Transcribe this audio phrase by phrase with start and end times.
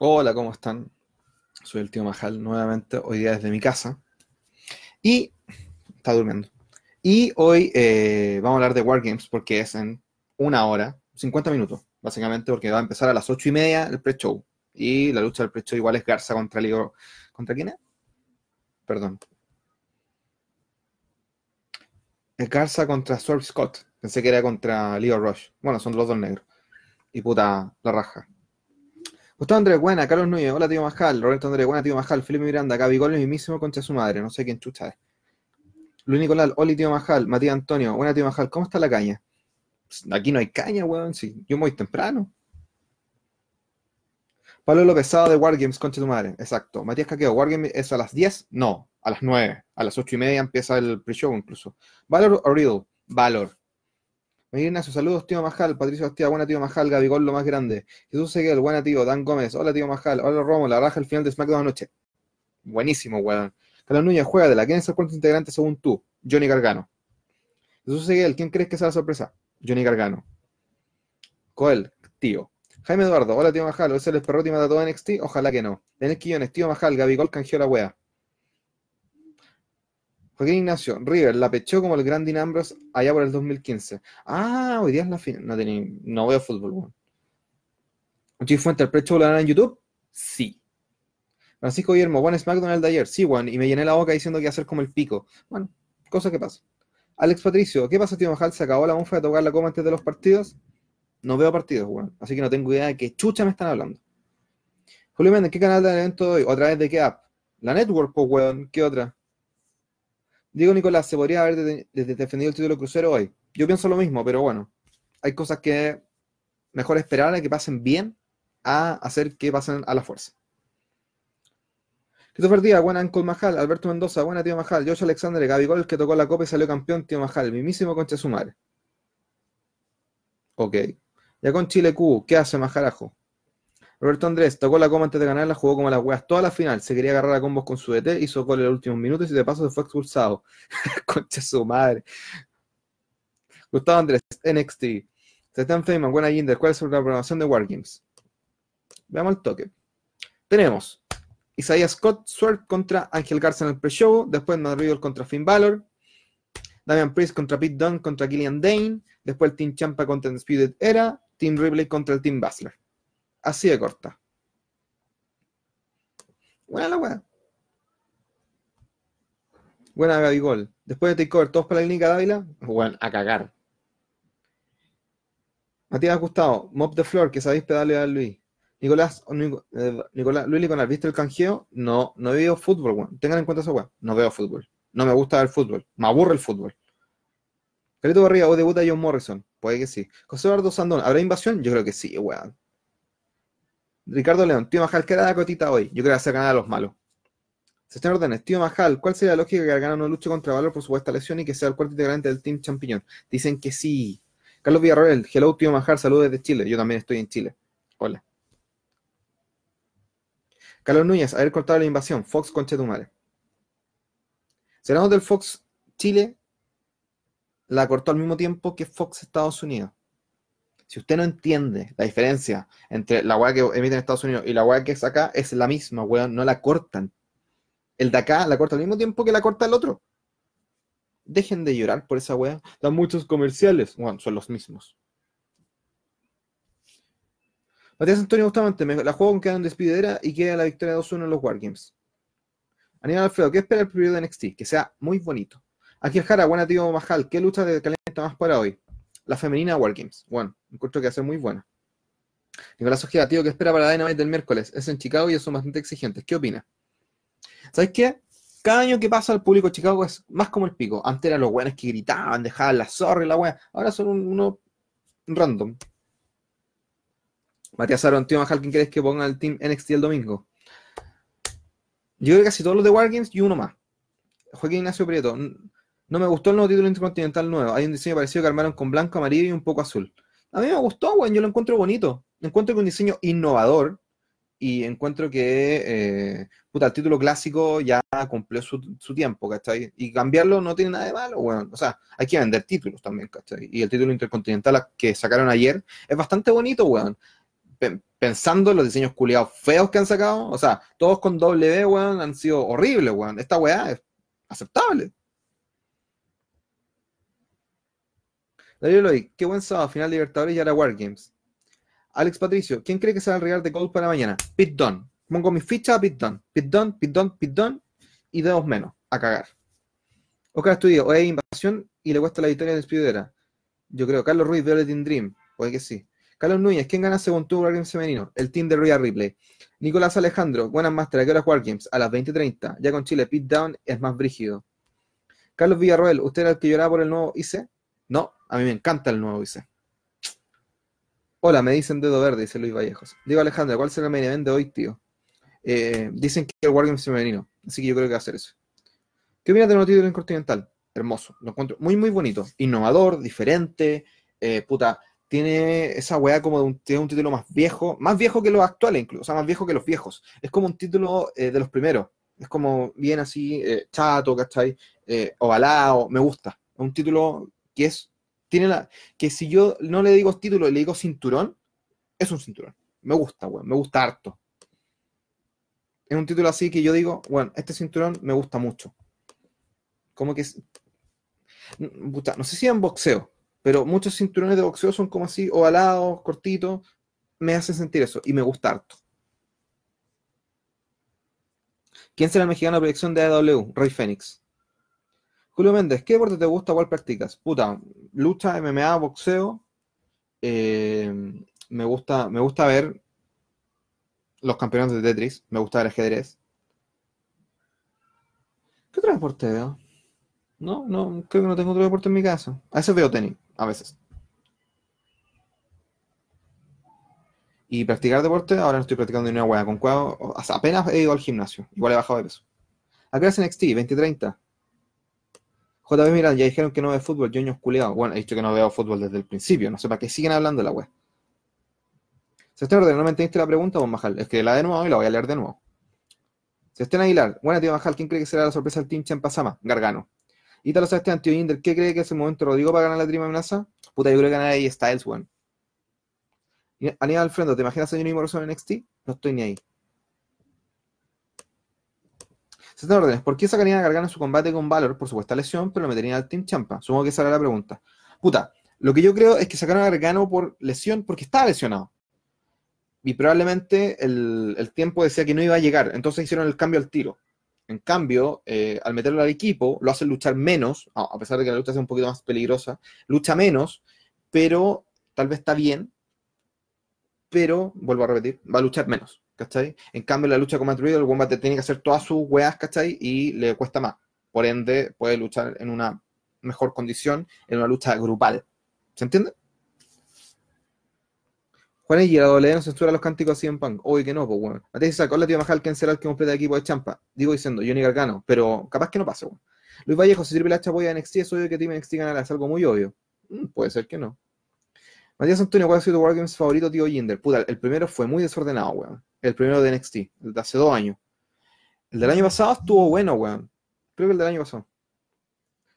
[0.00, 0.90] Hola, ¿cómo están?
[1.62, 4.00] Soy el tío Majal nuevamente, hoy día desde mi casa.
[5.00, 5.32] Y
[5.96, 6.48] está durmiendo.
[7.00, 10.02] Y hoy eh, vamos a hablar de Wargames porque es en
[10.36, 14.02] una hora, 50 minutos, básicamente, porque va a empezar a las 8 y media el
[14.02, 14.44] pre-show.
[14.72, 16.94] Y la lucha del pre-show igual es Garza contra Leo.
[17.32, 17.76] ¿Contra quién es?
[18.84, 19.20] Perdón.
[22.36, 23.78] Es Garza contra Swerve Scott.
[24.00, 25.50] Pensé que era contra Leo Rush.
[25.62, 26.44] Bueno, son los dos negros.
[27.12, 28.28] Y puta, la raja.
[29.36, 32.76] Gustavo Andrés, buena, Carlos Núñez, hola tío Majal, Roberto Andrés, buena tío Majal, Felipe Miranda,
[32.76, 34.94] Gaby Gol, mismísimo concha su madre, no sé quién chucha es.
[36.04, 39.20] Luis Nicolás, hola tío Majal, Matías Antonio, buena tío Majal, ¿cómo está la caña?
[40.12, 42.30] Aquí no hay caña, weón, sí, yo voy temprano.
[44.64, 46.84] Pablo López, sábado de Wargames, concha tu madre, exacto.
[46.84, 50.18] Matías Caqueo, Wargames es a las 10, no, a las 9, a las 8 y
[50.18, 51.74] media empieza el pre-show incluso.
[52.06, 52.84] Valor o Riddle,
[54.54, 54.66] Valor.
[54.66, 55.76] Ignacio, saludos, tío Majal.
[55.76, 56.88] Patricio Bastía, buena tío Majal.
[56.88, 57.86] Gabigol, lo más grande.
[58.10, 59.04] Jesús Seguel, buena tío.
[59.04, 60.20] Dan Gómez, hola tío Majal.
[60.20, 61.90] Hola Romo, la raja el final de SmackDown anoche.
[62.62, 63.52] Buenísimo, weón.
[63.84, 64.64] Carlos Núñez, juega de la.
[64.64, 66.04] ¿Quién es el cuarto integrante según tú?
[66.28, 66.88] Johnny Gargano.
[67.84, 69.34] Jesús Seguel, ¿quién crees que sea la sorpresa?
[69.66, 70.24] Johnny Gargano.
[71.52, 72.50] Coel, tío.
[72.84, 73.92] Jaime Eduardo, hola tío Majal.
[73.92, 75.20] ¿Es el perrote y mata todo NXT?
[75.20, 75.82] Ojalá que no.
[75.98, 76.96] Tenés Quillones, tío Majal.
[76.96, 77.96] Gabigol canjeó la wea.
[80.36, 84.00] Joaquín Ignacio, River la pechó como el Grand Ambrose allá por el 2015.
[84.26, 86.00] Ah, hoy día es la final.
[86.02, 86.94] No, veo fútbol, bueno.
[88.44, 89.78] Chief Fuente, ¿el pre-show lo en YouTube?
[90.10, 90.60] Sí.
[91.60, 93.06] Francisco Guillermo, buen SmackDown el de ayer.
[93.06, 95.26] Sí, Juan, y me llené la boca diciendo que ser como el pico.
[95.48, 95.70] Bueno,
[96.10, 96.60] cosa que pasa.
[97.16, 98.52] Alex Patricio, ¿qué pasa, tío Majal?
[98.52, 100.56] ¿Se acabó la monfa de tocar la coma antes de los partidos?
[101.22, 102.14] No veo partidos, Juan.
[102.20, 103.98] Así que no tengo idea de qué chucha me están hablando.
[105.14, 106.44] Julio Méndez, ¿qué canal del evento hoy?
[106.46, 107.22] ¿Otra vez de qué app?
[107.60, 108.68] La Network, pues, weón.
[108.70, 109.16] ¿Qué otra?
[110.54, 113.34] Digo, Nicolás, ¿se podría haber defendido el título crucero hoy?
[113.54, 114.72] Yo pienso lo mismo, pero bueno,
[115.20, 116.00] hay cosas que
[116.72, 118.16] mejor esperar a que pasen bien
[118.62, 120.32] a hacer que pasen a la fuerza.
[122.34, 125.98] Christopher Díaz, buena Ancol Majal, Alberto Mendoza, buena tío Majal, Josh Alexander, Gaby Gol, que
[125.98, 128.54] tocó la copa y salió campeón, tío Majal, mismísimo concha su madre.
[130.56, 130.76] Ok.
[131.42, 133.16] Ya con Chile Q, ¿qué hace Majarajo?
[134.00, 136.80] Roberto Andrés tocó la coma antes de ganarla, jugó como las weas toda la final,
[136.80, 139.34] se quería agarrar a combos con su DT, hizo gol en los últimos minutos y
[139.34, 140.44] de paso se fue expulsado.
[141.06, 142.04] Concha su madre.
[143.70, 144.84] Gustavo Andrés, NXT.
[145.56, 148.02] Stan Feynman, buena Jinder, ¿cuál es la programación de Wargames?
[149.08, 149.70] Veamos el toque.
[150.48, 151.02] Tenemos
[151.56, 155.84] Isaiah Scott, Sword contra Ángel Garza en el pre-show, después Matt contra Finn Balor,
[156.84, 160.74] Damian Priest contra Pete Dunne contra Killian Dane, después el Team Champa contra el Disputed
[160.78, 162.74] Era, Team Ripley contra el Team Baszler.
[163.44, 164.18] Así de corta.
[166.66, 167.22] Buena la weá.
[169.94, 170.72] Buena Gabigol.
[170.86, 172.46] Después de takeover, todos para la clínica Dávila.
[172.60, 173.54] Bueno, a cagar.
[175.90, 178.40] Matías Gustavo, Mop the Floor, que sabéis pedalear a Luis.
[178.80, 181.68] Nicolás, eh, Nicolás, Luis Liconar, ¿viste el canjeo?
[181.70, 183.18] No, no veo fútbol, weón.
[183.18, 183.90] Tengan en cuenta esa weá.
[184.00, 184.68] No veo fútbol.
[184.92, 185.86] No me gusta ver fútbol.
[185.96, 186.74] Me aburre el fútbol.
[188.00, 189.44] Carito Barriga, o debuta John Morrison.
[189.60, 190.08] Puede que sí.
[190.26, 191.62] José Eduardo Sandón, ¿habrá invasión?
[191.62, 192.56] Yo creo que sí, weón.
[194.06, 195.86] Ricardo León, tío Majal, ¿qué era la cotita hoy?
[195.94, 196.92] Yo creo que va a ganar a los malos.
[197.88, 200.82] Sebastián Ordenes, tío Majal, ¿cuál sería la lógica que Gargano no luche contra Valor por
[200.82, 203.04] supuesta lesión y que sea el cuarto integrante del Team Champiñón?
[203.30, 204.20] Dicen que sí.
[204.62, 206.68] Carlos Villarroel, hello tío Majal, saludos desde Chile.
[206.68, 207.54] Yo también estoy en Chile.
[207.98, 208.24] Hola.
[210.82, 212.24] Carlos Núñez, haber cortado la invasión.
[212.24, 213.10] Fox Conchetumare.
[214.82, 215.64] Senador del Fox
[215.96, 216.36] Chile
[217.68, 219.90] la cortó al mismo tiempo que Fox Estados Unidos.
[220.94, 224.52] Si usted no entiende la diferencia entre la weá que emite en Estados Unidos y
[224.52, 227.12] la weá que es acá, es la misma, weón, no la cortan.
[227.98, 230.00] El de acá la corta al mismo tiempo que la corta el otro.
[231.24, 232.62] Dejen de llorar por esa weá.
[232.80, 233.96] Dan muchos comerciales.
[233.96, 234.96] Bueno, son los mismos.
[237.98, 241.30] Matías Antonio Bustamante, la juego con queda en despidera y queda la victoria 2-1 en
[241.30, 241.92] los Wargames.
[243.00, 244.44] Aníbal Alfredo, ¿qué espera el periodo de NXT?
[244.56, 245.60] Que sea muy bonito.
[245.98, 248.78] Aquí Jara, buena tío Majal, ¿qué lucha de caliente más para hoy?
[249.26, 250.24] la femenina Wargames.
[250.28, 251.66] Bueno, encuentro que hace muy buena.
[252.78, 254.72] Nicolás Ojeda, tío, ¿qué espera para Dynamite del miércoles?
[254.74, 256.24] Es en Chicago y son bastante exigentes.
[256.24, 256.66] ¿Qué opina?
[257.72, 258.20] ¿Sabes qué?
[258.62, 261.02] Cada año que pasa el público de Chicago es más como el pico.
[261.04, 263.58] Antes eran los buenos que gritaban, dejaban la zorra y la wea.
[263.72, 264.60] Ahora son uno
[265.26, 265.76] random.
[267.76, 270.46] Matías Aaron, tío Majal, ¿quién crees que ponga el team NXT el domingo?
[272.18, 273.74] Yo creo que casi todos los de Wargames y uno más.
[274.52, 275.36] Joaquín Ignacio Prieto.
[275.36, 277.74] No me gustó el nuevo título intercontinental nuevo.
[277.74, 280.14] Hay un diseño parecido que armaron con blanco, amarillo y un poco azul.
[280.54, 281.32] A mí me gustó, güey.
[281.34, 282.24] Yo lo encuentro bonito.
[282.40, 284.00] Encuentro que un diseño innovador.
[284.58, 288.80] Y encuentro que, eh, puta, el título clásico ya cumplió su,
[289.14, 289.92] tiempo, ¿cachai?
[289.96, 291.58] Y cambiarlo no tiene nada de malo, güey.
[291.70, 293.68] O sea, hay que vender títulos también, ¿cachai?
[293.70, 297.04] Y el título intercontinental que sacaron ayer es bastante bonito, güey.
[298.18, 302.20] pensando en los diseños culiados feos que han sacado, o sea, todos con W, weón,
[302.20, 303.38] han sido horribles, weón.
[303.40, 304.02] Esta weá es
[304.48, 305.12] aceptable.
[308.84, 311.32] Darío Loy, qué buen sábado, final de Libertadores y ahora Wargames.
[312.12, 314.36] Alex Patricio, ¿quién cree que será el regalo de Gold para mañana?
[314.56, 315.10] Pit Don.
[315.26, 316.42] Pongo mi ficha a Pit Don.
[316.52, 317.82] Pit Don, Pit Don, Pit Don
[318.30, 319.46] y dos menos, a cagar.
[320.52, 323.32] Oscar Estudio, hoy hay invasión y le cuesta la victoria de Despidera.
[323.88, 326.06] Yo creo, Carlos Ruiz, Violet Dream, puede que sí.
[326.36, 328.32] Carlos Núñez, ¿quién gana según tu Wargames femenino?
[328.34, 329.34] El team de Royal Ripley.
[329.80, 331.88] Nicolás Alejandro, buenas máster, ¿a qué hora Wargames?
[331.90, 332.76] A las 20.30.
[332.80, 334.62] Ya con Chile, Pit Down es más brígido.
[335.56, 337.66] Carlos Villarroel, ¿usted era el que lloraba por el nuevo ICE?
[338.08, 339.66] No, a mí me encanta el nuevo ICE.
[341.40, 343.16] Hola, me dicen dedo verde, dice Luis Vallejos.
[343.26, 345.00] Digo Alejandro, ¿cuál será el main event de hoy, tío?
[345.64, 348.54] Eh, dicen que el Wargames femenino, así que yo creo que va a hacer eso.
[349.42, 350.70] ¿Qué opinas de un título Continental?
[350.94, 352.46] Hermoso, lo encuentro muy, muy bonito.
[352.58, 354.04] Innovador, diferente,
[354.38, 358.40] eh, puta, tiene esa weá como de un, tiene un título más viejo, más viejo
[358.40, 360.22] que los actuales incluso, o sea, más viejo que los viejos.
[360.40, 362.06] Es como un título eh, de los primeros.
[362.38, 364.76] Es como bien así, chato, ¿cachai?
[365.38, 366.56] ovalado, me gusta.
[366.72, 368.13] Es un título que es
[368.54, 371.58] tiene la, que si yo no le digo título, le digo cinturón,
[372.16, 372.72] es un cinturón.
[373.02, 374.38] Me gusta, weón, me gusta harto.
[376.06, 378.94] Es un título así que yo digo, bueno, este cinturón me gusta mucho.
[380.14, 380.44] Como que
[381.80, 386.96] no sé si en boxeo, pero muchos cinturones de boxeo son como así, ovalados, cortitos,
[387.40, 388.94] me hacen sentir eso y me gusta harto.
[392.14, 393.72] ¿Quién será el mexicano de proyección de AW?
[393.74, 394.43] Rey Fénix.
[395.54, 396.72] Julio Méndez, ¿qué deporte te gusta?
[396.72, 397.36] ¿Cuál practicas?
[397.36, 397.80] Puta,
[398.12, 399.64] lucha, MMA, boxeo.
[400.42, 401.14] Eh,
[401.68, 403.00] me, gusta, me gusta ver
[404.40, 405.44] los campeones de Tetris.
[405.50, 406.38] Me gusta ver ajedrez.
[408.90, 409.78] ¿Qué otro deporte veo?
[410.58, 412.60] No, no, creo que no tengo otro deporte en mi casa.
[412.72, 413.96] A veces veo tenis, a veces.
[417.68, 420.34] Y practicar deporte, ahora no estoy practicando ni una hueá con cuadro.
[420.48, 421.68] Apenas he ido al gimnasio.
[421.76, 422.42] Igual he bajado de peso.
[423.12, 423.62] ¿A qué hacen NXT?
[423.62, 424.38] 2030.
[425.88, 427.94] JB Miran, ya dijeron que no ve fútbol, yo ños culeado.
[427.94, 430.32] Bueno, he dicho que no veo fútbol desde el principio, no sé para qué siguen
[430.32, 430.88] hablando la web.
[432.54, 434.18] Se está ordenando, ¿no me entendiste la pregunta, Bon Majal?
[434.18, 435.60] Es que la de nuevo y la voy a leer de nuevo.
[436.72, 439.58] Sebastián Aguilar, buena tío Majal, ¿quién cree que será la sorpresa del Team Pasama?
[439.62, 440.08] Gargano.
[440.62, 443.24] Ítalo Sebastián, tío Inder, ¿qué cree que es el momento Rodrigo para ganar la trima
[443.26, 443.66] amenaza?
[443.94, 445.28] Puta, yo creo que ganar ahí Styles, weón.
[446.98, 448.72] Aníbal Alfredo, ¿te imaginas a Johnny Morrison en NXT?
[449.06, 449.56] No estoy ni ahí.
[452.73, 453.22] Se órdenes.
[453.22, 456.16] ¿Por qué sacarían a Gargano su combate con Valor por supuesta lesión, pero lo meterían
[456.16, 456.80] al Team Champa?
[456.82, 457.80] Supongo que esa era la pregunta.
[458.20, 461.92] Puta, lo que yo creo es que sacaron a Gargano por lesión porque estaba lesionado.
[463.02, 465.92] Y probablemente el, tiempo decía que no iba a llegar.
[465.94, 467.18] Entonces hicieron el cambio al tiro.
[467.68, 471.50] En cambio, eh, al meterlo al equipo, lo hacen luchar menos, a pesar de que
[471.50, 473.82] la lucha sea un poquito más peligrosa, lucha menos,
[474.30, 474.84] pero
[475.14, 475.90] tal vez está bien,
[477.30, 479.23] pero, vuelvo a repetir, va a luchar menos.
[479.36, 479.76] ¿Cachai?
[479.92, 482.56] En cambio, la lucha con Matt Riddle, el Wombat tiene que hacer todas sus weas,
[482.56, 482.96] ¿cachai?
[483.00, 483.94] Y le cuesta más.
[484.30, 486.02] Por ende, puede luchar en una
[486.42, 488.44] mejor condición, en una lucha grupal.
[488.94, 489.34] ¿Se entiende?
[491.86, 493.80] Juan y la doble no censura los cánticos así en punk.
[493.84, 494.62] Uy, que no, pues bueno.
[494.72, 497.00] Antes dice, hola tío Majal, ¿quién será el que completa el equipo de Champa?
[497.14, 499.40] Digo diciendo, Johnny Gargano, pero capaz que no pase, weón.
[499.84, 502.30] Luis Vallejo, si sirve la chapoya de NXT, es obvio que Team NXT ganará, es
[502.30, 502.94] algo muy obvio.
[503.28, 504.16] Mm, puede ser que no.
[505.18, 507.20] Matías Antonio, ¿cuál ha sido tu Wargames favorito, tío Jinder?
[507.20, 509.04] Puta, el primero fue muy desordenado, weón.
[509.24, 510.98] El primero de NXT, el de hace dos años.
[511.90, 513.50] El del año pasado estuvo bueno, weón.
[513.94, 514.68] Creo que el del año pasado.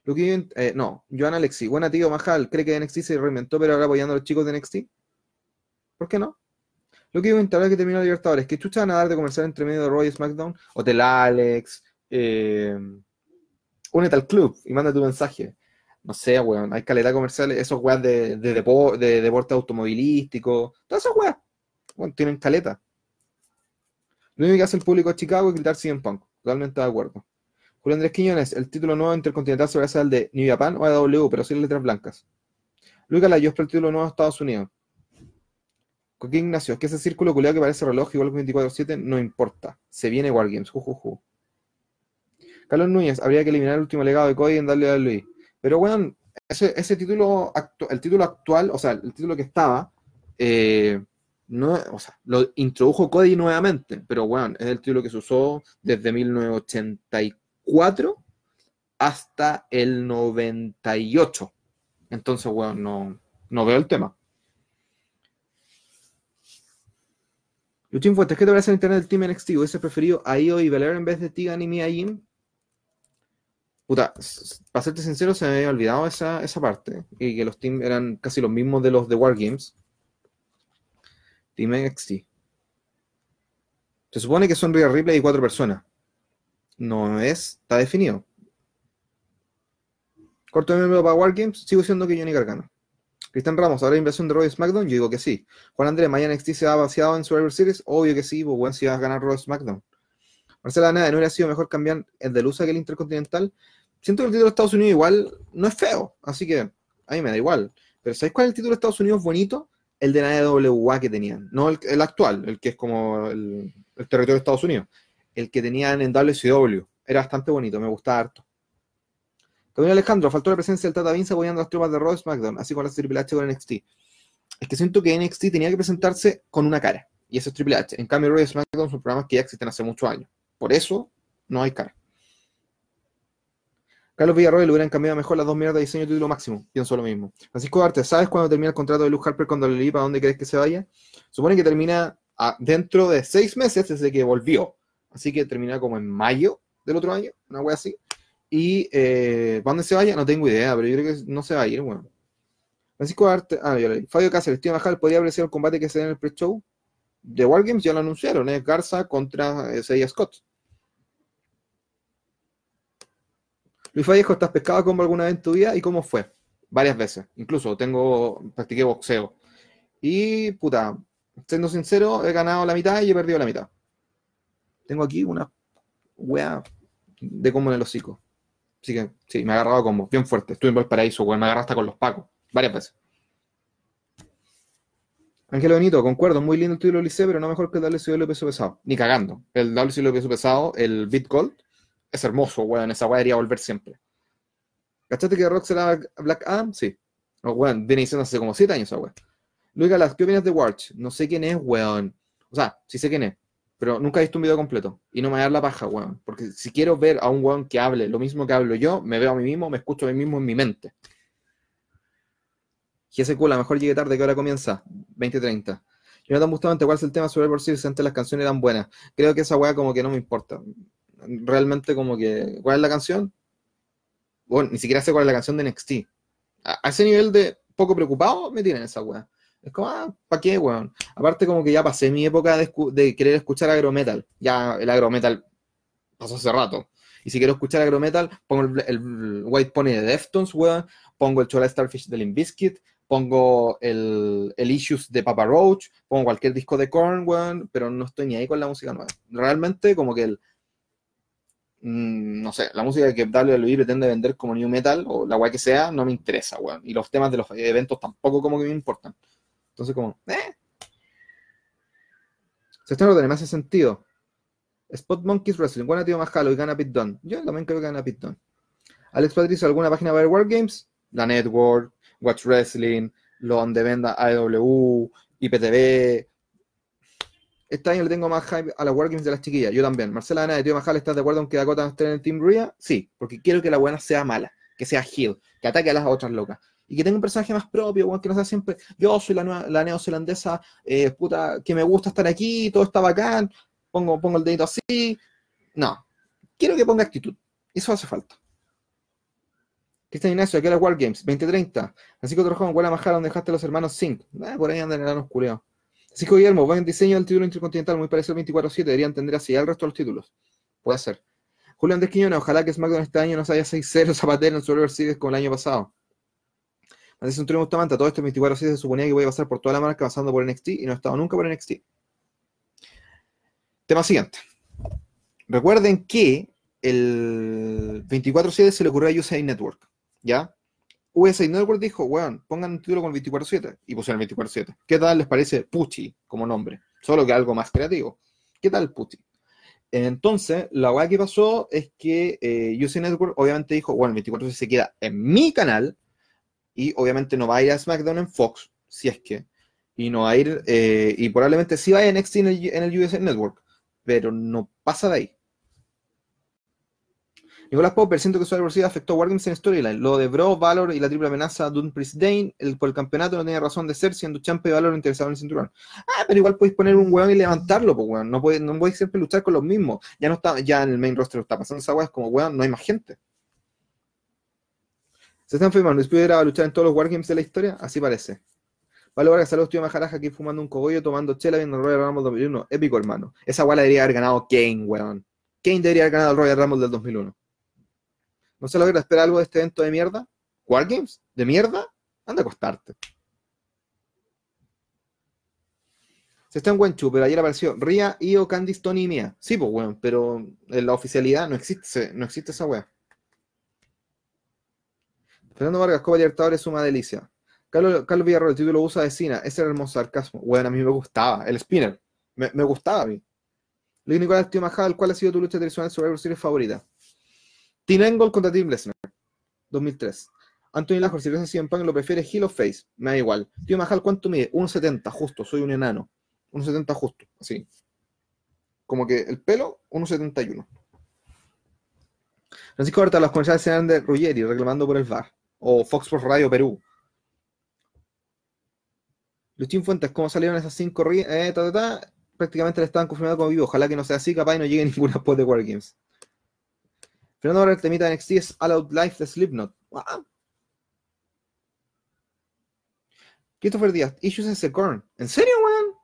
[0.03, 1.67] Lo que eh, no, Joan Alexi.
[1.67, 4.51] Buena tío Majal, ¿cree que NXT se reinventó pero ahora apoyando a los chicos de
[4.51, 4.75] NXT?
[5.97, 6.37] ¿Por qué no?
[7.13, 9.63] Lo que iba a que terminó Libertadores, ¿qué chucha van a dar de conversar entre
[9.63, 10.53] medio de Roy y SmackDown?
[10.75, 12.77] Hotel Alex, eh,
[13.93, 15.55] únete al club y manda tu mensaje
[16.03, 21.17] no sé, weón, hay calidad comercial, esos weas de, de, de, deporte automovilístico, todas esas
[21.17, 21.35] weas,
[21.95, 22.81] bueno, tienen caleta.
[24.37, 27.25] Lo único que hace el público de Chicago es gritar en Punk, totalmente de acuerdo.
[27.81, 31.43] Julio Andrés Quiñones, el título nuevo intercontinental sobre el de New Japan o AW, pero
[31.43, 32.27] sin letras blancas.
[33.07, 34.69] Lucas Layos el título nuevo de Estados Unidos.
[36.17, 39.79] Coquín Ignacio, es que ese círculo culeado que parece reloj igual que 24-7 no importa.
[39.89, 41.19] Se viene Wargames, jujuju.
[42.67, 45.23] Carlos Núñez, habría que eliminar el último legado de Cody en darle a Luis.
[45.61, 46.15] Pero bueno,
[46.47, 47.53] ese, título,
[47.89, 49.91] el título actual, o sea, el título que estaba,
[50.37, 51.01] eh,
[51.47, 55.63] no, o sea, lo introdujo Cody nuevamente, pero bueno, es el título que se usó
[55.81, 58.23] desde 1984
[58.99, 61.53] hasta el 98.
[62.09, 64.15] Entonces, bueno, no, no veo el tema.
[67.89, 69.49] Luchín Fuentes, ¿qué te parece en internet del Team NXT?
[69.51, 72.21] ¿Hubiese preferido a Io y Belair en vez de Tigan y Mia Jim?
[73.85, 74.13] Puta,
[74.73, 77.05] para serte sincero, se me había olvidado esa, esa parte.
[77.17, 79.77] Y que los teams eran casi los mismos de los de Wargames.
[81.57, 82.11] Team NXT.
[84.11, 85.83] Se supone que son Rhea Ripley y cuatro personas.
[86.77, 88.23] No es, está definido.
[90.51, 92.69] Corto de miembro para Wargames, sigo siendo que Johnny Gargano.
[93.31, 94.85] Cristian Ramos, ¿habrá inversión de Roy SmackDown?
[94.85, 95.45] Yo digo que sí.
[95.73, 97.81] Juan Andrés, ¿mañana NXT se ha vaciado en Survivor Series?
[97.85, 99.83] Obvio que sí, pues bueno, si vas a ganar Roy SmackDown.
[100.63, 103.51] Marcela Nada, ¿no hubiera sido mejor cambiar el de Lusa que el Intercontinental?
[103.99, 107.21] Siento que el título de Estados Unidos igual no es feo, así que a mí
[107.21, 107.73] me da igual.
[108.03, 109.69] Pero ¿sabéis cuál es el título de Estados Unidos bonito?
[109.99, 111.49] El de la EWA que tenían.
[111.51, 114.87] No el, actual, el que es como el, territorio de Estados Unidos.
[115.33, 116.85] El que tenían en WCW.
[117.05, 118.45] Era bastante bonito, me gustaba harto.
[119.73, 122.73] Camilo Alejandro, faltó la presencia del Tata Vince apoyando las tropas de Raw SmackDown, así
[122.73, 123.71] como la Triple H con NXT.
[124.59, 127.75] Es que siento que NXT tenía que presentarse con una cara, y eso es Triple
[127.75, 127.95] H.
[127.99, 130.27] En cambio, Raw SmackDown son programas que ya existen hace muchos años.
[130.57, 131.11] Por eso,
[131.47, 131.95] no hay cara.
[134.17, 136.65] Carlos Villarroel le hubieran cambiado mejor las dos mierdas de diseño y título máximo.
[136.73, 137.31] Pienso lo mismo.
[137.51, 139.91] Francisco Arte, ¿sabes cuándo termina el contrato de Luke Harper con WWE?
[139.91, 140.87] ¿Para dónde crees que se vaya?
[141.29, 142.17] Supone que termina
[142.57, 144.75] dentro de seis meses desde que volvió.
[145.11, 147.95] Así que termina como en mayo del otro año, una wea así.
[148.49, 150.15] Y eh, ¿para dónde se vaya?
[150.15, 152.09] No tengo idea, pero yo creo que no se va a ir, bueno.
[152.97, 154.07] Francisco Arte, ah, yo leí.
[154.07, 156.63] Fabio Cáceres, tío Majal, ¿podría sido el combate que se da en el pre-show?
[157.21, 160.37] De Wargames ya lo anunciaron, es Garza contra eh, Scott.
[163.97, 165.75] Luis Vallejo, ¿estás pescado combo alguna vez en tu vida?
[165.75, 166.31] ¿Y cómo fue?
[166.69, 167.25] Varias veces.
[167.35, 169.33] Incluso tengo, practiqué boxeo.
[169.99, 170.95] Y, puta,
[171.47, 173.67] siendo sincero, he ganado la mitad y he perdido la mitad.
[174.85, 175.51] Tengo aquí una
[176.15, 176.61] wea
[177.19, 178.21] de combo en el hocico.
[178.83, 180.53] Así que, sí, me ha agarrado como bien fuerte.
[180.53, 182.25] Estuve en Valparaíso, weón, me agarré hasta con los pacos.
[182.53, 182.95] Varias veces.
[185.49, 188.45] Ángelo Benito, concuerdo, muy lindo el título Liceo, pero no mejor que el WCW peso
[188.45, 188.79] pesado.
[188.83, 189.41] Ni cagando.
[189.55, 191.55] El WCW peso pesado, el Beat Gold,
[192.11, 192.91] es hermoso, weón.
[192.91, 193.99] Esa weá debería volver siempre.
[195.09, 196.73] ¿Cachaste que Rock será Black Adam?
[196.73, 196.97] Sí.
[197.43, 199.13] No, weón, viene diciendo hace como 7 años esa weá.
[199.73, 200.93] Luis Galas, ¿qué opinas de Warch?
[200.95, 202.15] No sé quién es, weón.
[202.49, 203.37] O sea, sí sé quién es,
[203.77, 204.99] pero nunca he visto un video completo.
[205.11, 206.19] Y no me va a dar la paja, weón.
[206.25, 209.19] Porque si quiero ver a un weón que hable lo mismo que hablo yo, me
[209.19, 210.93] veo a mí mismo, me escucho a mí mismo en mi mente.
[213.15, 214.83] GSQ, la mejor llegue tarde, ¿qué hora comienza?
[215.17, 215.81] 20.30.
[216.25, 218.87] Jonathan Bustamante, ¿cuál es el tema sobre por si antes las canciones eran buenas?
[219.15, 220.61] Creo que esa weá como que no me importa
[221.25, 223.33] realmente como que, ¿cuál es la canción?
[224.45, 225.91] Bueno, ni siquiera sé cuál es la canción de NXT.
[226.63, 229.27] A, ese nivel de poco preocupado me tienen esa weá.
[229.61, 230.93] Es como, ah, ¿para qué, weón?
[231.15, 234.25] Aparte como que ya pasé mi época de, querer escuchar agrometal.
[234.39, 235.45] Ya el agrometal
[236.17, 236.89] pasó hace rato.
[237.25, 240.85] Y si quiero escuchar agrometal, pongo el, White Pony de Deftones, weón.
[241.17, 242.79] Pongo el Chola Starfish de Limp Bizkit.
[243.07, 245.87] Pongo el, el, Issues de Papa Roach.
[246.07, 247.69] Pongo cualquier disco de Korn, weón.
[247.71, 249.07] Pero no estoy ni ahí con la música nueva.
[249.29, 250.39] Realmente como que el,
[251.81, 255.51] Mm, no sé, la música que WWE pretende vender como new metal o la guay
[255.51, 256.81] que sea, no me interesa, weón.
[256.83, 259.15] Y los temas de los eventos tampoco como que me importan.
[259.69, 260.55] Entonces, como, eh.
[262.85, 264.05] Se está en hace sentido.
[264.89, 267.19] Spot Monkeys Wrestling, buena tío más Halo y gana Pit Dunn.
[267.21, 268.39] Yo también creo que gana Pit Dunn.
[269.11, 270.89] Alex Patricio, ¿alguna página para ver Wargames?
[271.11, 276.27] La Network, Watch Wrestling, lo donde venda AEW, IPTV,
[277.69, 279.71] este año le tengo más hype a las Wargames de las chiquillas.
[279.71, 280.13] Yo también.
[280.13, 282.41] Marcela Ana de Tío Majal, ¿estás de acuerdo en que Dakota esté en el Team
[282.41, 282.73] Rhea?
[282.77, 286.05] Sí, porque quiero que la buena sea mala, que sea heel, que ataque a las
[286.05, 286.59] otras locas.
[286.87, 289.67] Y que tenga un personaje más propio, que no sea siempre, yo soy la, nueva,
[289.67, 293.51] la neozelandesa, eh, puta, que me gusta estar aquí, todo está bacán,
[293.91, 295.17] pongo, pongo el dedito así.
[295.75, 296.07] No,
[296.57, 297.35] quiero que ponga actitud.
[297.73, 298.39] Eso hace falta.
[300.09, 301.93] Cristian Ignacio, aquí a las Wargames, 2030.
[302.21, 304.21] Así que otro joven, huele a majar donde dejaste los hermanos Sync.
[304.21, 305.61] Eh, por ahí andan enanos culeados.
[306.17, 309.67] Francisco Guillermo, buen diseño del título intercontinental, muy parecido al 24-7, deberían tender así el
[309.67, 310.33] resto de los títulos.
[310.81, 311.23] Puede ser.
[311.75, 315.17] Julián Desquiñona, ojalá que SmackDown este año no se haya 6-0 Zapatero en Survivor Series
[315.17, 315.93] como el año pasado.
[317.21, 319.79] un Antonio Bustamante, todo esto 24-7 se suponía que voy a pasar por toda la
[319.79, 321.73] marca pasando por NXT y no he estado nunca por NXT.
[323.85, 324.39] Tema siguiente.
[325.47, 329.87] Recuerden que el 24-7 se le ocurrió a USA Network,
[330.23, 330.56] ¿ya?
[331.19, 334.77] USA Network dijo, weón, pongan un título con el 24-7 y pusieron el 24-7.
[334.85, 336.81] ¿Qué tal les parece Pucci como nombre?
[337.01, 338.19] Solo que algo más creativo.
[338.61, 339.17] ¿Qué tal Pucci?
[339.89, 344.51] Entonces, la weá que pasó es que eh, USA Network obviamente dijo, bueno, el 24-7
[344.51, 345.97] se queda en mi canal
[346.75, 349.47] y obviamente no va a ir a SmackDown en Fox, si es que,
[349.95, 352.83] y no va a ir, eh, y probablemente sí va a NXT en el, en
[352.83, 353.63] el USA Network,
[354.03, 355.36] pero no pasa de ahí.
[357.69, 359.99] Nicolás Popper, siento que su adversidad afectó a Wargames en Storyline.
[359.99, 363.35] Lo de Bro, Valor y la triple amenaza de Prince Dane el, por el campeonato
[363.35, 365.71] no tenía razón de ser, siendo Champ y Valor interesado en el cinturón.
[365.97, 368.31] Ah, pero igual podéis poner un weón y levantarlo, pues weón.
[368.31, 369.99] No podéis, no podéis siempre luchar con los mismos.
[370.19, 372.55] Ya no está, ya en el main roster está pasando esa weá, es como weón,
[372.55, 373.17] no hay más gente.
[375.45, 377.77] Se están firmando, ¿Después a luchar en todos los Wargames de la historia?
[377.79, 378.41] Así parece.
[379.13, 382.23] Pablo Vargas, saludos, tío Majaraja, aquí fumando un cogollo, tomando chela, viendo el Royal Rumble
[382.23, 382.67] 2001.
[382.69, 383.33] Épico, hermano.
[383.45, 385.25] Esa guala debería haber ganado Kane, weón.
[385.63, 387.35] Kane debería haber ganado el Royal Rumble del 2001.
[388.59, 390.27] ¿No se logra esperar algo de este evento de mierda?
[390.65, 391.21] ¿Wargames?
[391.35, 391.85] ¿De mierda?
[392.25, 392.95] Anda a acostarte.
[396.49, 399.35] Se está en Wenchu, pero ayer apareció Ria, Io, Candice, Tony y Mia.
[399.39, 400.37] Sí, pues, weón, pero
[400.67, 402.89] en la oficialidad no existe, no existe esa weá.
[405.55, 407.29] Fernando Vargas, Copa Libertadores, suma delicia.
[407.69, 409.41] Carlos, Carlos Villarroel, el título usa de Cina.
[409.43, 410.39] Ese era hermoso sarcasmo.
[410.41, 411.45] Bueno, a mí me gustaba.
[411.45, 411.99] El spinner.
[412.35, 413.21] Me, me gustaba a mí.
[414.05, 416.85] Luis Nicolás Tío Majal, ¿cuál ha sido tu lucha tradicional Survivor Series favorita?
[417.87, 418.95] Team Angle contra Team Lesnar.
[419.69, 420.29] 2003.
[420.73, 422.83] Anthony Lajor, si así en Punk, lo prefiere Heel Face.
[422.97, 423.49] Me da igual.
[423.65, 424.51] Tío Majal, ¿cuánto mide?
[424.51, 425.45] 1,70, justo.
[425.45, 426.09] Soy un enano.
[426.51, 427.25] 1,70 justo.
[427.39, 427.65] Así.
[428.85, 430.67] Como que el pelo, 1,71.
[432.75, 435.31] Francisco Berta, los comerciales eran de Ruggeri reclamando por el VAR.
[435.59, 436.81] O Fox Sports Radio Perú.
[439.55, 441.53] Luchín Fuentes, ¿cómo salieron esas cinco eh?
[442.35, 443.63] Prácticamente le estaban confirmando como vivo.
[443.63, 445.61] Ojalá que no sea así, capaz y no llegue ninguna después de War
[447.47, 449.73] Fernando Vargas, el temita de NXT es All Out Life de Slipknot.
[449.89, 450.27] Wow.
[453.61, 455.09] Christopher Díaz, Issues ese Corn.
[455.17, 455.95] ¿En serio, weón?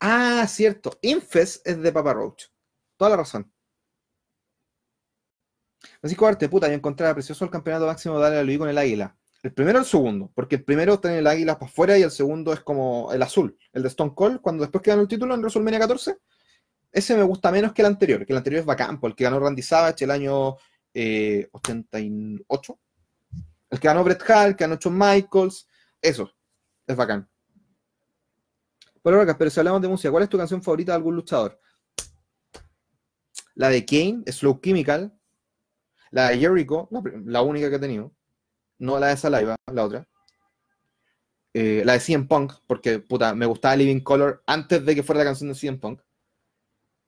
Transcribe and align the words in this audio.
Ah, 0.00 0.46
cierto. 0.48 0.98
Infest 1.02 1.66
es 1.66 1.82
de 1.82 1.92
Papa 1.92 2.14
Roach. 2.14 2.44
Toda 2.96 3.10
la 3.10 3.16
razón. 3.18 3.52
Francisco 6.00 6.26
Arte, 6.26 6.48
puta, 6.48 6.68
yo 6.68 6.72
encontraba 6.72 7.12
precioso 7.12 7.44
el 7.44 7.50
campeonato 7.50 7.86
máximo 7.86 8.18
de 8.18 8.42
Luis 8.42 8.58
con 8.58 8.70
el 8.70 8.78
águila. 8.78 9.14
El 9.42 9.52
primero 9.52 9.80
o 9.80 9.82
el 9.82 9.86
segundo, 9.86 10.32
porque 10.34 10.56
el 10.56 10.64
primero 10.64 10.98
tiene 10.98 11.18
el 11.18 11.26
águila 11.26 11.58
para 11.58 11.70
afuera 11.70 11.98
y 11.98 12.02
el 12.02 12.10
segundo 12.10 12.54
es 12.54 12.60
como 12.60 13.12
el 13.12 13.20
azul, 13.20 13.58
el 13.74 13.82
de 13.82 13.88
Stone 13.88 14.14
Cold, 14.14 14.40
cuando 14.40 14.62
después 14.62 14.80
que 14.80 14.92
ganó 14.92 15.02
el 15.02 15.08
título 15.08 15.34
en 15.34 15.40
WrestleMania 15.40 15.80
14. 15.80 16.16
Ese 16.94 17.16
me 17.16 17.24
gusta 17.24 17.50
menos 17.50 17.72
que 17.72 17.82
el 17.82 17.86
anterior, 17.86 18.24
que 18.24 18.32
el 18.32 18.36
anterior 18.36 18.60
es 18.60 18.66
bacán, 18.66 19.00
el 19.02 19.16
que 19.16 19.24
ganó 19.24 19.40
Randy 19.40 19.62
Savage 19.62 20.04
el 20.04 20.12
año 20.12 20.56
88. 20.94 22.72
Eh, 22.72 22.78
el 23.70 23.80
que 23.80 23.88
ganó 23.88 24.04
Bret 24.04 24.22
Hart, 24.30 24.50
el 24.50 24.56
que 24.56 24.62
ganó 24.62 24.78
John 24.80 24.96
Michaels, 24.96 25.66
eso, 26.00 26.32
es 26.86 26.94
bacán. 26.94 27.28
Pero, 29.02 29.26
pero 29.36 29.50
si 29.50 29.58
hablamos 29.58 29.82
de 29.82 29.88
música, 29.88 30.12
¿cuál 30.12 30.22
es 30.22 30.28
tu 30.28 30.38
canción 30.38 30.62
favorita 30.62 30.92
de 30.92 30.96
algún 30.96 31.16
luchador? 31.16 31.60
La 33.56 33.70
de 33.70 33.84
Kane, 33.84 34.22
Slow 34.30 34.60
Chemical, 34.62 35.18
la 36.12 36.28
de 36.28 36.38
Jericho, 36.38 36.88
la, 37.24 37.42
única 37.42 37.68
que 37.70 37.74
he 37.74 37.80
tenido. 37.80 38.14
No 38.78 39.00
la 39.00 39.08
de 39.08 39.16
Saliva, 39.16 39.56
la 39.66 39.84
otra. 39.84 40.08
Eh, 41.52 41.82
la 41.84 41.94
de 41.94 42.00
CM 42.00 42.28
Punk, 42.28 42.52
porque 42.68 43.00
puta, 43.00 43.34
me 43.34 43.46
gustaba 43.46 43.74
Living 43.74 44.00
Color 44.00 44.44
antes 44.46 44.84
de 44.84 44.94
que 44.94 45.02
fuera 45.02 45.18
la 45.18 45.24
canción 45.24 45.48
de 45.48 45.56
CM 45.56 45.78
Punk. 45.78 46.00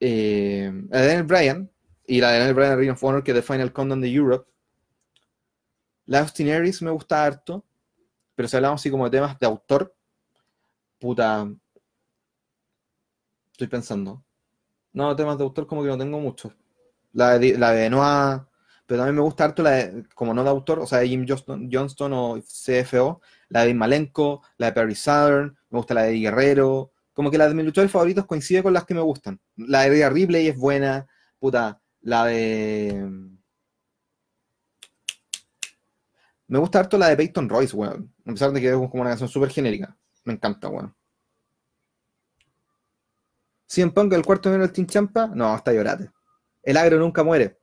Eh, 0.00 0.70
la 0.90 1.00
de 1.00 1.06
Daniel 1.06 1.26
Bryan 1.26 1.70
y 2.06 2.20
la 2.20 2.32
de 2.32 2.38
Daniel 2.38 2.54
Bryan 2.54 2.78
Ring 2.78 2.90
of 2.90 3.04
Honor, 3.04 3.24
que 3.24 3.32
es 3.32 3.36
The 3.36 3.42
Final 3.42 3.72
Countdown 3.72 4.00
de 4.00 4.12
Europe. 4.12 4.48
La 6.06 6.20
Austin 6.20 6.50
Aries 6.50 6.82
me 6.82 6.90
gusta 6.90 7.24
harto, 7.24 7.64
pero 8.34 8.48
si 8.48 8.56
hablamos 8.56 8.80
así 8.80 8.90
como 8.90 9.04
de 9.04 9.10
temas 9.10 9.38
de 9.38 9.46
autor, 9.46 9.94
puta. 10.98 11.48
Estoy 13.50 13.66
pensando. 13.68 14.22
No, 14.92 15.16
temas 15.16 15.38
de 15.38 15.44
autor 15.44 15.66
como 15.66 15.82
que 15.82 15.88
no 15.88 15.98
tengo 15.98 16.20
mucho. 16.20 16.54
La 17.12 17.38
de, 17.38 17.56
la 17.58 17.88
Noah 17.88 18.48
pero 18.86 19.00
también 19.00 19.16
me 19.16 19.22
gusta 19.22 19.44
harto 19.44 19.62
la 19.62 19.70
de, 19.72 20.04
como 20.14 20.32
no 20.32 20.44
de 20.44 20.50
autor, 20.50 20.78
o 20.78 20.86
sea, 20.86 20.98
de 20.98 21.08
Jim 21.08 21.26
Johnston, 21.28 22.12
o 22.12 22.38
CFO, 22.40 23.20
la 23.48 23.64
de 23.64 23.74
Malenko, 23.74 24.42
la 24.58 24.66
de 24.66 24.72
Perry 24.72 24.94
Southern, 24.94 25.56
me 25.70 25.78
gusta 25.78 25.94
la 25.94 26.02
de 26.04 26.14
Guerrero, 26.20 26.92
como 27.16 27.30
que 27.30 27.38
la 27.38 27.48
de 27.48 27.54
mis 27.54 27.64
luchadores 27.64 27.90
favoritos 27.90 28.26
coincide 28.26 28.62
con 28.62 28.74
las 28.74 28.84
que 28.84 28.92
me 28.92 29.00
gustan. 29.00 29.40
La 29.56 29.80
de 29.80 29.88
Rhea 29.88 30.10
Ripley 30.10 30.48
es 30.48 30.56
buena, 30.58 31.06
puta, 31.38 31.80
la 32.02 32.26
de... 32.26 33.10
Me 36.46 36.58
gusta 36.58 36.80
harto 36.80 36.98
la 36.98 37.08
de 37.08 37.16
Peyton 37.16 37.48
Royce, 37.48 37.74
weón. 37.74 38.12
A 38.26 38.32
pesar 38.32 38.52
de 38.52 38.60
que 38.60 38.68
es 38.68 38.74
como 38.74 39.00
una 39.00 39.08
canción 39.08 39.30
súper 39.30 39.48
genérica. 39.48 39.96
Me 40.24 40.34
encanta, 40.34 40.68
weón. 40.68 40.94
en 43.76 43.90
Punk, 43.92 44.12
el 44.12 44.22
cuarto 44.22 44.50
número 44.50 44.66
del 44.66 44.74
Team 44.74 44.86
Champa, 44.86 45.26
no, 45.26 45.54
hasta 45.54 45.72
llorate. 45.72 46.10
El 46.62 46.76
agro 46.76 46.98
nunca 46.98 47.24
muere 47.24 47.58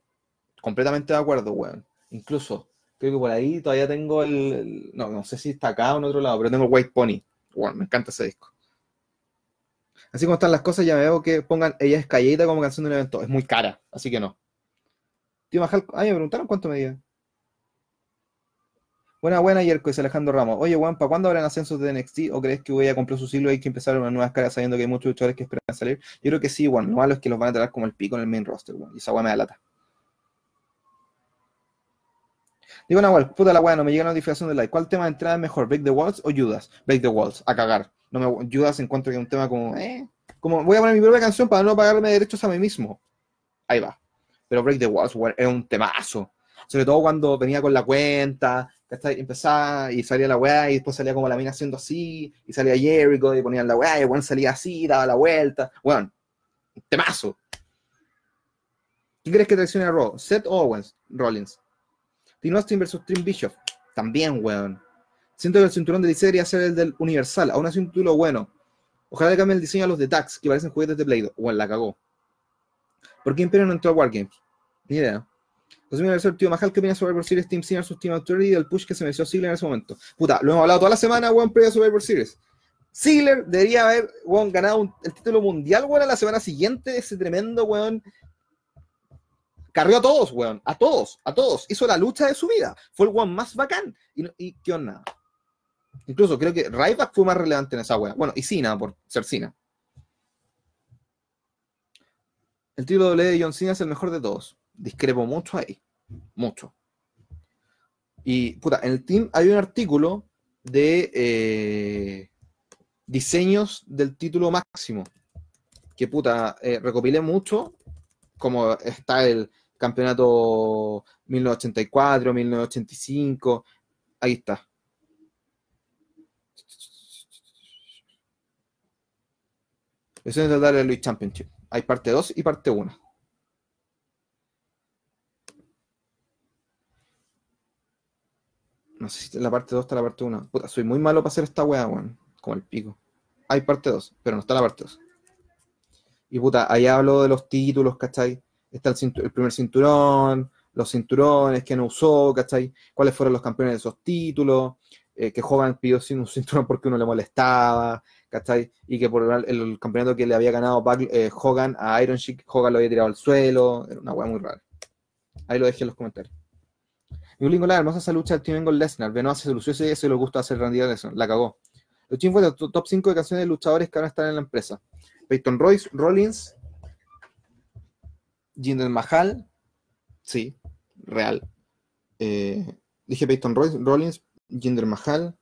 completamente 0.62 1.14
de 1.14 1.20
acuerdo, 1.20 1.52
weón. 1.52 1.86
Incluso, 2.10 2.72
creo 2.98 3.12
que 3.12 3.20
por 3.20 3.30
ahí 3.30 3.62
todavía 3.62 3.88
tengo 3.88 4.24
el, 4.24 4.90
no, 4.96 5.10
no 5.10 5.24
sé 5.24 5.38
si 5.38 5.52
está 5.52 5.68
acá 5.68 5.94
o 5.94 6.00
en 6.00 6.06
otro 6.06 6.22
lado, 6.22 6.40
pero 6.40 6.50
tengo 6.50 6.64
el 6.64 6.72
White 6.72 6.92
Pony. 6.92 7.22
Bueno, 7.54 7.76
me 7.76 7.84
encanta 7.86 8.10
ese 8.10 8.24
disco. 8.24 8.53
Así 10.14 10.26
como 10.26 10.36
están 10.36 10.52
las 10.52 10.62
cosas, 10.62 10.86
ya 10.86 10.96
me 10.96 11.02
veo 11.02 11.24
que 11.24 11.42
pongan 11.42 11.76
Ella 11.80 11.98
es 12.00 12.38
como 12.46 12.62
canción 12.62 12.84
de 12.84 12.92
un 12.92 12.94
evento. 12.94 13.22
Es 13.24 13.30
muy 13.30 13.44
cara, 13.44 13.82
así 13.92 14.12
que 14.12 14.20
no. 14.20 14.38
Tío 15.50 15.60
Majal, 15.60 15.86
ay, 15.94 16.10
me 16.10 16.16
preguntaron 16.16 16.48
cuánto 16.48 16.70
medía. 16.70 16.98
Buena, 19.24 19.40
buena, 19.40 19.64
Yerko, 19.64 19.90
dice 19.90 20.02
Alejandro 20.02 20.34
Ramos. 20.34 20.58
Oye, 20.60 20.76
Juan, 20.76 20.98
¿para 20.98 21.10
cuándo 21.10 21.30
habrán 21.30 21.46
ascensos 21.46 21.80
de 21.80 21.94
NXT? 21.94 22.32
¿O 22.32 22.42
crees 22.42 22.62
que 22.62 22.74
voy 22.74 22.88
a 22.90 22.96
cumplir 22.96 23.18
su 23.18 23.28
siglo 23.28 23.50
y 23.50 23.54
hay 23.54 23.60
que 23.60 23.70
empezar 23.70 23.98
una 23.98 24.12
nueva 24.12 24.28
escala 24.28 24.50
sabiendo 24.50 24.78
que 24.78 24.84
hay 24.84 24.88
muchos 24.88 25.06
luchadores 25.06 25.36
que 25.36 25.44
esperan 25.44 25.76
salir? 25.76 26.00
Yo 26.22 26.30
creo 26.30 26.40
que 26.40 26.50
sí, 26.50 26.68
Juan. 26.68 26.92
Lo 26.92 26.98
malo 26.98 27.14
es 27.14 27.20
que 27.20 27.30
los 27.30 27.40
van 27.40 27.50
a 27.50 27.54
tratar 27.54 27.72
como 27.72 27.86
el 27.86 27.94
pico 27.96 28.16
en 28.16 28.22
el 28.22 28.28
main 28.28 28.46
roster, 28.46 28.76
Juan. 28.76 28.92
Y 28.94 28.98
esa 28.98 29.14
weá 29.14 29.24
me 29.24 29.30
da 29.30 29.38
lata. 29.38 29.62
Digo, 32.88 33.02
Nahual, 33.02 33.34
puta 33.34 33.54
la 33.54 33.62
weá, 33.62 33.76
no 33.76 33.84
me 33.84 33.92
llega 33.92 34.04
la 34.04 34.12
notificación 34.12 34.50
de 34.50 34.56
like. 34.56 34.70
¿Cuál 34.70 34.90
tema 34.90 35.06
de 35.06 35.12
entrada 35.12 35.36
es 35.36 35.42
mejor, 35.42 35.68
Break 35.68 35.84
the 35.84 35.90
Walls 35.90 36.22
o 36.26 36.32
Judas? 36.36 36.70
Break 36.86 37.02
the 37.02 37.08
Walls, 37.08 37.44
a 37.46 37.56
cagar. 37.56 37.92
No 38.14 38.20
me, 38.20 38.48
Judas 38.50 38.80
encuentro 38.80 39.10
que 39.10 39.18
es 39.18 39.20
un 39.20 39.28
tema 39.28 39.50
como, 39.50 39.76
eh, 39.76 40.08
como 40.40 40.64
voy 40.64 40.78
a 40.78 40.82
poner 40.82 40.96
mi 40.96 41.02
propia 41.02 41.20
canción 41.20 41.50
para 41.50 41.64
no 41.64 41.76
pagarme 41.76 42.12
derechos 42.12 42.44
a 42.44 42.48
mí 42.48 42.60
mismo. 42.60 43.02
Ahí 43.68 43.80
va. 43.80 44.00
Pero 44.48 44.62
Break 44.62 44.78
the 44.78 44.86
Walls, 44.86 45.18
es 45.36 45.48
un 45.48 45.68
temazo. 45.68 46.32
Sobre 46.68 46.86
todo 46.86 47.02
cuando 47.02 47.40
venía 47.40 47.60
con 47.60 47.74
la 47.74 47.82
cuenta, 47.84 48.70
empezaba 48.88 49.92
y 49.92 50.04
salía 50.04 50.28
la 50.28 50.38
weá 50.38 50.70
y 50.70 50.76
después 50.76 50.96
salía 50.96 51.16
como 51.16 51.28
la 51.28 51.36
mina 51.36 51.50
haciendo 51.50 51.78
así, 51.78 52.32
y 52.46 52.54
salía 52.54 52.78
Jericho 52.78 53.34
y 53.34 53.42
ponían 53.42 53.68
la 53.68 53.76
weá 53.76 54.00
y 54.00 54.06
bueno 54.06 54.22
salía 54.22 54.52
así, 54.52 54.86
daba 54.86 55.08
la 55.08 55.16
vuelta. 55.16 55.72
Bueno, 55.84 56.12
temazo. 56.88 57.36
¿Quién 59.24 59.34
crees 59.34 59.48
que 59.48 59.56
traiciona 59.56 59.88
a 59.88 59.92
Raw? 59.92 60.20
¿Seth 60.20 60.46
Owens? 60.46 60.96
Rollins. 61.10 61.60
Tino 62.40 62.58
Austin 62.58 62.78
versus 62.78 63.04
Trim 63.06 63.24
Bishop. 63.24 63.54
También, 63.96 64.40
weón. 64.44 64.83
Siento 65.44 65.60
que 65.60 65.66
el 65.66 65.72
cinturón 65.72 66.02
de 66.02 66.08
DC 66.08 66.28
debería 66.28 66.46
ser 66.46 66.62
el 66.62 66.74
del 66.74 66.96
Universal. 67.00 67.52
Aún 67.52 67.66
así 67.66 67.78
un 67.78 67.88
título 67.88 68.16
bueno. 68.16 68.50
Ojalá 69.10 69.32
le 69.32 69.36
cambien 69.36 69.58
el 69.58 69.62
diseño 69.62 69.84
a 69.84 69.88
los 69.88 69.98
de 69.98 70.08
Tax, 70.08 70.40
que 70.40 70.48
parecen 70.48 70.70
juguetes 70.70 70.96
de 70.96 71.04
Play-Doh. 71.04 71.34
Weón, 71.36 71.58
la 71.58 71.68
cagó. 71.68 71.98
¿Por 73.26 73.36
qué 73.36 73.42
Imperio 73.44 73.66
no 73.66 73.74
entró 73.74 73.92
a 73.92 73.94
Wargames? 73.94 74.32
Ni 74.88 74.96
idea. 74.96 75.28
José 75.90 76.02
Miguel 76.02 76.22
el 76.24 76.38
tío 76.38 76.50
Majal, 76.50 76.72
¿qué 76.72 76.80
opina 76.80 76.96
sobre 76.96 77.10
Survivor 77.10 77.26
Series 77.26 77.50
Team 77.50 77.62
Sinner, 77.62 77.84
sus 77.84 78.00
Team 78.00 78.14
Authority 78.14 78.52
y 78.52 78.52
del 78.52 78.68
push 78.68 78.86
que 78.86 78.96
se 78.96 79.04
mereció 79.04 79.26
Ziggler 79.26 79.50
en 79.50 79.56
ese 79.56 79.66
momento? 79.66 79.98
Puta, 80.16 80.40
lo 80.42 80.54
hemos 80.54 80.62
hablado 80.62 80.80
toda 80.80 80.92
la 80.92 80.96
semana, 80.96 81.30
weón, 81.30 81.52
previo 81.52 81.68
a 81.68 81.74
Survivor 81.74 82.02
Series. 82.02 82.40
Ziggler 82.96 83.46
debería 83.46 83.84
haber, 83.84 84.10
weón, 84.24 84.50
ganado 84.50 84.96
el 85.04 85.14
título 85.14 85.42
mundial, 85.42 85.84
weón, 85.90 86.04
a 86.04 86.06
la 86.06 86.16
semana 86.16 86.40
siguiente 86.40 86.98
ese 86.98 87.18
tremendo, 87.18 87.66
weón, 87.66 88.02
Carrió 89.74 89.98
a 89.98 90.02
todos, 90.02 90.32
weón. 90.32 90.62
A 90.64 90.78
todos, 90.78 91.20
a 91.26 91.34
todos. 91.34 91.66
Hizo 91.68 91.86
la 91.86 91.98
lucha 91.98 92.28
de 92.28 92.34
su 92.34 92.48
vida. 92.48 92.74
Fue 92.94 93.08
el 93.08 93.12
weón 93.12 93.36
más 93.36 93.54
bacán. 93.56 93.94
Y, 94.16 94.24
y 94.38 94.54
qué 94.64 94.72
onda. 94.72 95.04
Incluso 96.08 96.38
creo 96.38 96.54
que 96.54 96.70
Ryback 96.70 97.14
fue 97.14 97.26
más 97.26 97.38
relevante 97.38 97.76
en 97.76 97.82
esa 97.82 97.98
weá. 97.98 98.14
Bueno, 98.14 98.34
y 98.36 98.44
Cena, 98.44 98.78
por 98.78 98.96
ser 99.08 99.24
Cena. 99.24 99.54
El 102.76 102.86
título 102.86 103.10
doble 103.10 103.26
de 103.26 103.42
John 103.42 103.54
Cena 103.54 103.72
es 103.72 103.82
el 103.82 103.88
mejor 103.88 104.12
de 104.12 104.20
todos. 104.20 104.58
Discrepo 104.74 105.26
mucho 105.26 105.58
ahí. 105.58 105.80
Mucho. 106.36 106.74
Y, 108.24 108.54
puta, 108.54 108.80
en 108.84 108.92
el 108.92 109.06
team 109.06 109.30
hay 109.34 109.50
un 109.50 109.58
artículo 109.58 110.26
de 110.64 111.12
eh, 111.14 112.30
diseños 113.06 113.84
del 113.86 114.16
título 114.18 114.50
máximo. 114.50 115.04
Que, 115.96 116.08
puta, 116.08 116.56
eh, 116.62 116.80
recopilé 116.80 117.22
mucho. 117.22 117.76
Como 118.38 118.74
está 118.80 119.26
el 119.28 119.50
campeonato 119.78 121.06
1984, 121.28 122.34
1985, 122.34 123.66
ahí 124.20 124.34
está. 124.34 124.68
Eso 130.24 130.42
es 130.42 130.50
de 130.50 130.60
darle 130.60 130.84
Luis 130.84 131.02
Championship. 131.02 131.48
Hay 131.70 131.82
parte 131.82 132.12
2 132.12 132.34
y 132.36 132.44
parte 132.44 132.70
1. 132.70 133.00
No 139.00 139.10
sé 139.10 139.28
si 139.28 139.40
la 139.40 139.52
parte 139.52 139.76
2 139.76 139.84
está 139.84 139.96
la 139.96 140.02
parte 140.02 140.24
1. 140.24 140.50
Puta, 140.50 140.68
soy 140.68 140.84
muy 140.86 141.00
malo 141.00 141.22
para 141.22 141.32
hacer 141.32 141.44
esta 141.44 141.64
weá, 141.64 141.86
weón. 141.88 142.18
Como 142.42 142.56
el 142.56 142.64
pico. 142.64 142.98
Hay 143.50 143.62
parte 143.62 143.90
2, 143.90 144.16
pero 144.24 144.38
no 144.38 144.42
está 144.42 144.54
la 144.54 144.62
parte 144.62 144.84
2. 144.86 145.00
Y 146.30 146.40
puta, 146.40 146.72
ahí 146.72 146.88
hablo 146.88 147.22
de 147.22 147.28
los 147.28 147.50
títulos, 147.50 147.98
¿cachai? 147.98 148.42
Está 148.72 148.90
el, 148.90 149.14
el 149.16 149.32
primer 149.32 149.52
cinturón, 149.52 150.50
los 150.74 150.90
cinturones 150.90 151.64
que 151.64 151.76
no 151.76 151.86
usó, 151.86 152.34
¿cachai? 152.34 152.74
¿Cuáles 152.94 153.14
fueron 153.14 153.34
los 153.34 153.42
campeones 153.42 153.74
de 153.74 153.78
esos 153.78 154.02
títulos? 154.02 154.74
Eh, 155.16 155.32
que 155.32 155.42
Hogan 155.44 155.78
pidió 155.78 156.00
sin 156.00 156.20
un 156.20 156.28
cinturón 156.28 156.66
porque 156.66 156.88
uno 156.88 156.98
le 156.98 157.06
molestaba, 157.06 158.04
¿cachai? 158.30 158.72
Y 158.88 159.00
que 159.00 159.10
por 159.10 159.46
el, 159.48 159.80
campeonato 159.80 160.16
que 160.16 160.26
le 160.26 160.36
había 160.36 160.52
ganado 160.52 160.84
eh, 161.12 161.30
Hogan 161.34 161.76
a 161.80 162.02
Iron 162.02 162.18
Sheik, 162.18 162.44
Hogan 162.48 162.74
lo 162.74 162.80
había 162.80 162.90
tirado 162.90 163.08
al 163.08 163.16
suelo, 163.16 163.88
era 163.90 164.00
una 164.00 164.14
weá 164.14 164.28
muy 164.28 164.40
rara. 164.40 164.62
Ahí 165.48 165.60
lo 165.60 165.66
dejé 165.66 165.84
en 165.84 165.88
los 165.88 165.96
comentarios. 165.96 166.34
Y 167.40 167.46
un 167.46 167.52
lingo 167.52 167.68
la 167.68 167.78
hermosa 167.78 168.12
lucha 168.14 168.36
del 168.36 168.44
Team 168.44 168.66
con 168.66 168.78
Lesnar. 168.78 169.12
Benoit 169.12 169.38
se 169.38 169.52
lució 169.54 169.72
ese 169.72 169.88
y 169.88 169.90
eso 169.90 170.08
le 170.08 170.16
gusta 170.16 170.40
hacer 170.40 170.58
Randy 170.58 170.80
Lesnar. 170.80 171.14
La 171.16 171.28
cagó. 171.28 171.58
Los 172.10 172.20
Team 172.20 172.34
fue 172.34 172.46
el 172.46 172.56
top 172.56 172.88
5 172.88 173.10
de 173.10 173.16
canciones 173.16 173.44
de 173.44 173.48
luchadores 173.48 173.90
que 173.90 174.00
ahora 174.00 174.08
están 174.08 174.30
en 174.30 174.36
la 174.36 174.42
empresa. 174.42 174.82
Peyton 175.28 175.60
Royce, 175.60 175.90
Rollins, 175.94 176.56
Jinder 178.56 178.90
Mahal, 178.90 179.48
sí, 180.22 180.56
real. 180.98 181.48
Eh, 182.20 182.78
dije 183.06 183.28
Peyton 183.28 183.56
Royce, 183.56 183.78
Rollins, 183.80 184.24
Jinder 184.60 184.86
Mahal, 184.86 185.36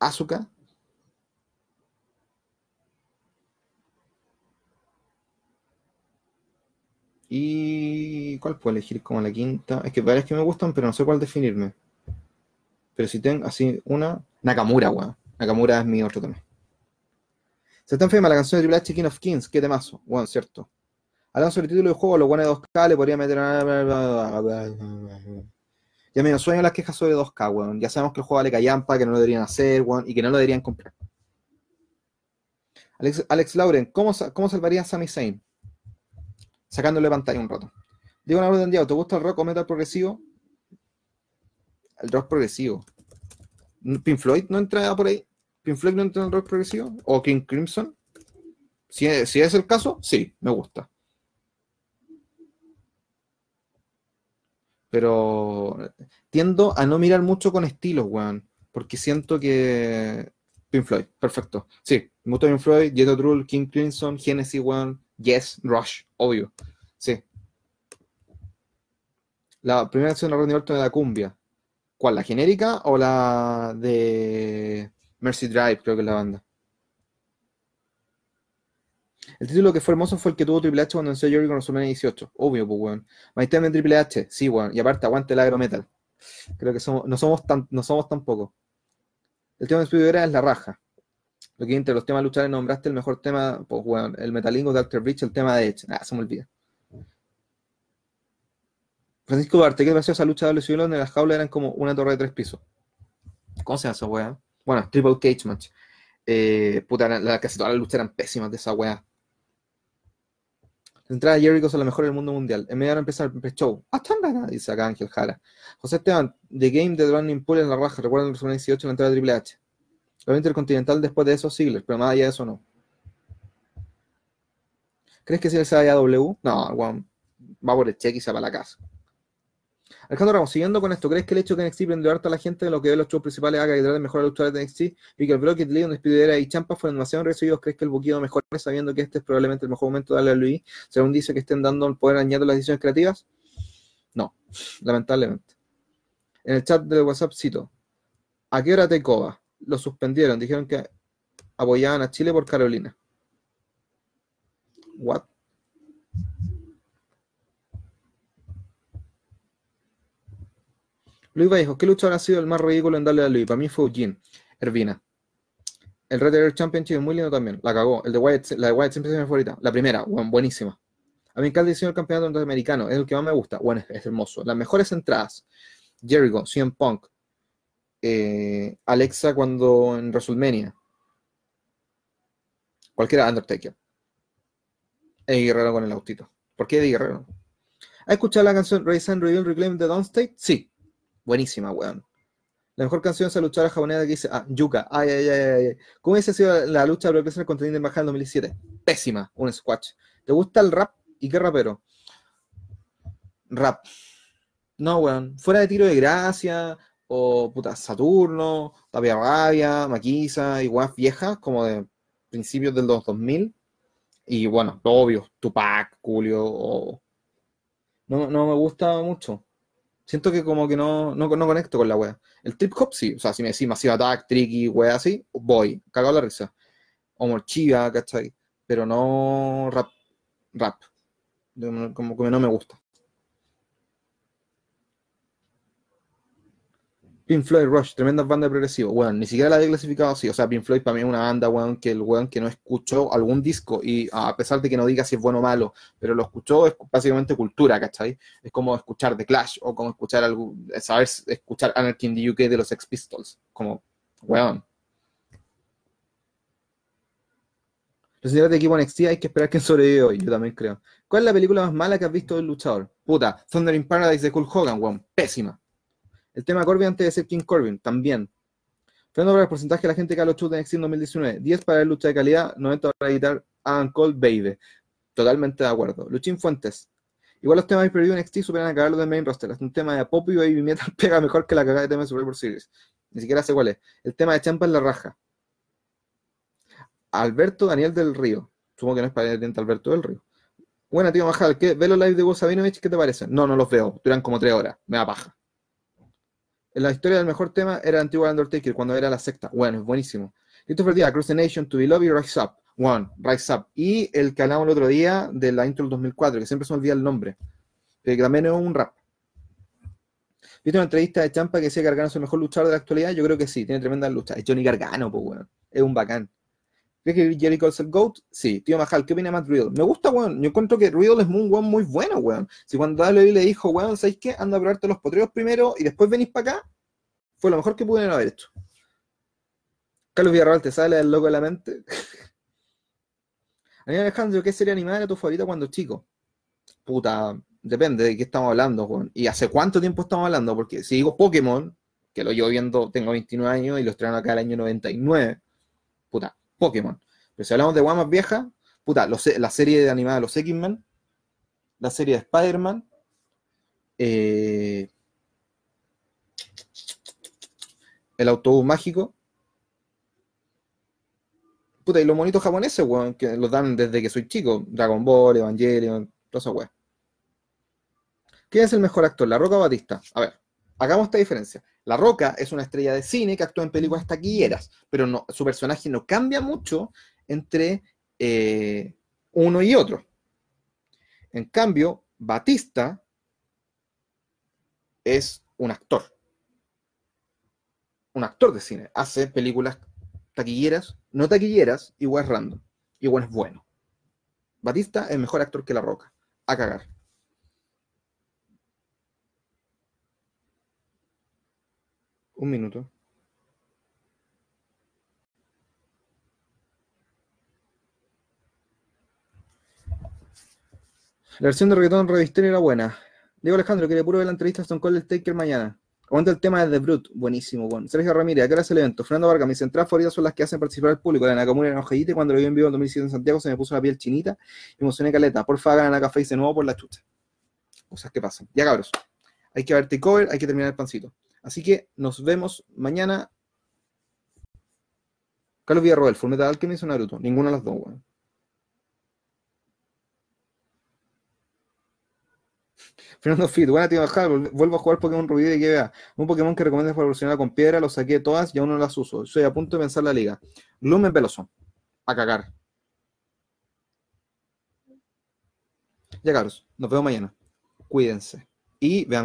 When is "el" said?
21.66-21.70, 28.20-28.24, 39.16-39.22, 42.00-42.10, 46.26-46.32, 49.54-49.66, 79.38-79.46, 80.32-80.36, 85.34-85.40, 89.60-89.68, 92.88-92.94, 94.18-94.32, 95.22-95.32, 113.42-113.54, 118.28-118.34, 127.88-127.96, 131.34-131.40, 135.34-135.38, 137.84-137.90, 139.66-139.70, 141.86-141.98, 146.54-146.64, 162.40-162.46, 166.08-166.18, 168.04-168.12, 171.70-171.94, 172.96-173.06, 185.84-185.92, 200.60-200.72, 222.42-222.56, 241.90-242.00, 266.38-266.44, 269.42-269.48, 284.04-284.14, 289.32-289.54, 304.12-304.34, 304.66-304.72, 306.92-307.02, 312.14-312.20, 317.80-317.88, 331.00-331.10, 344.34-344.40, 358.16-358.28, 368.72-368.80, 416.30-416.40, 418.70-418.78, 430.70-430.76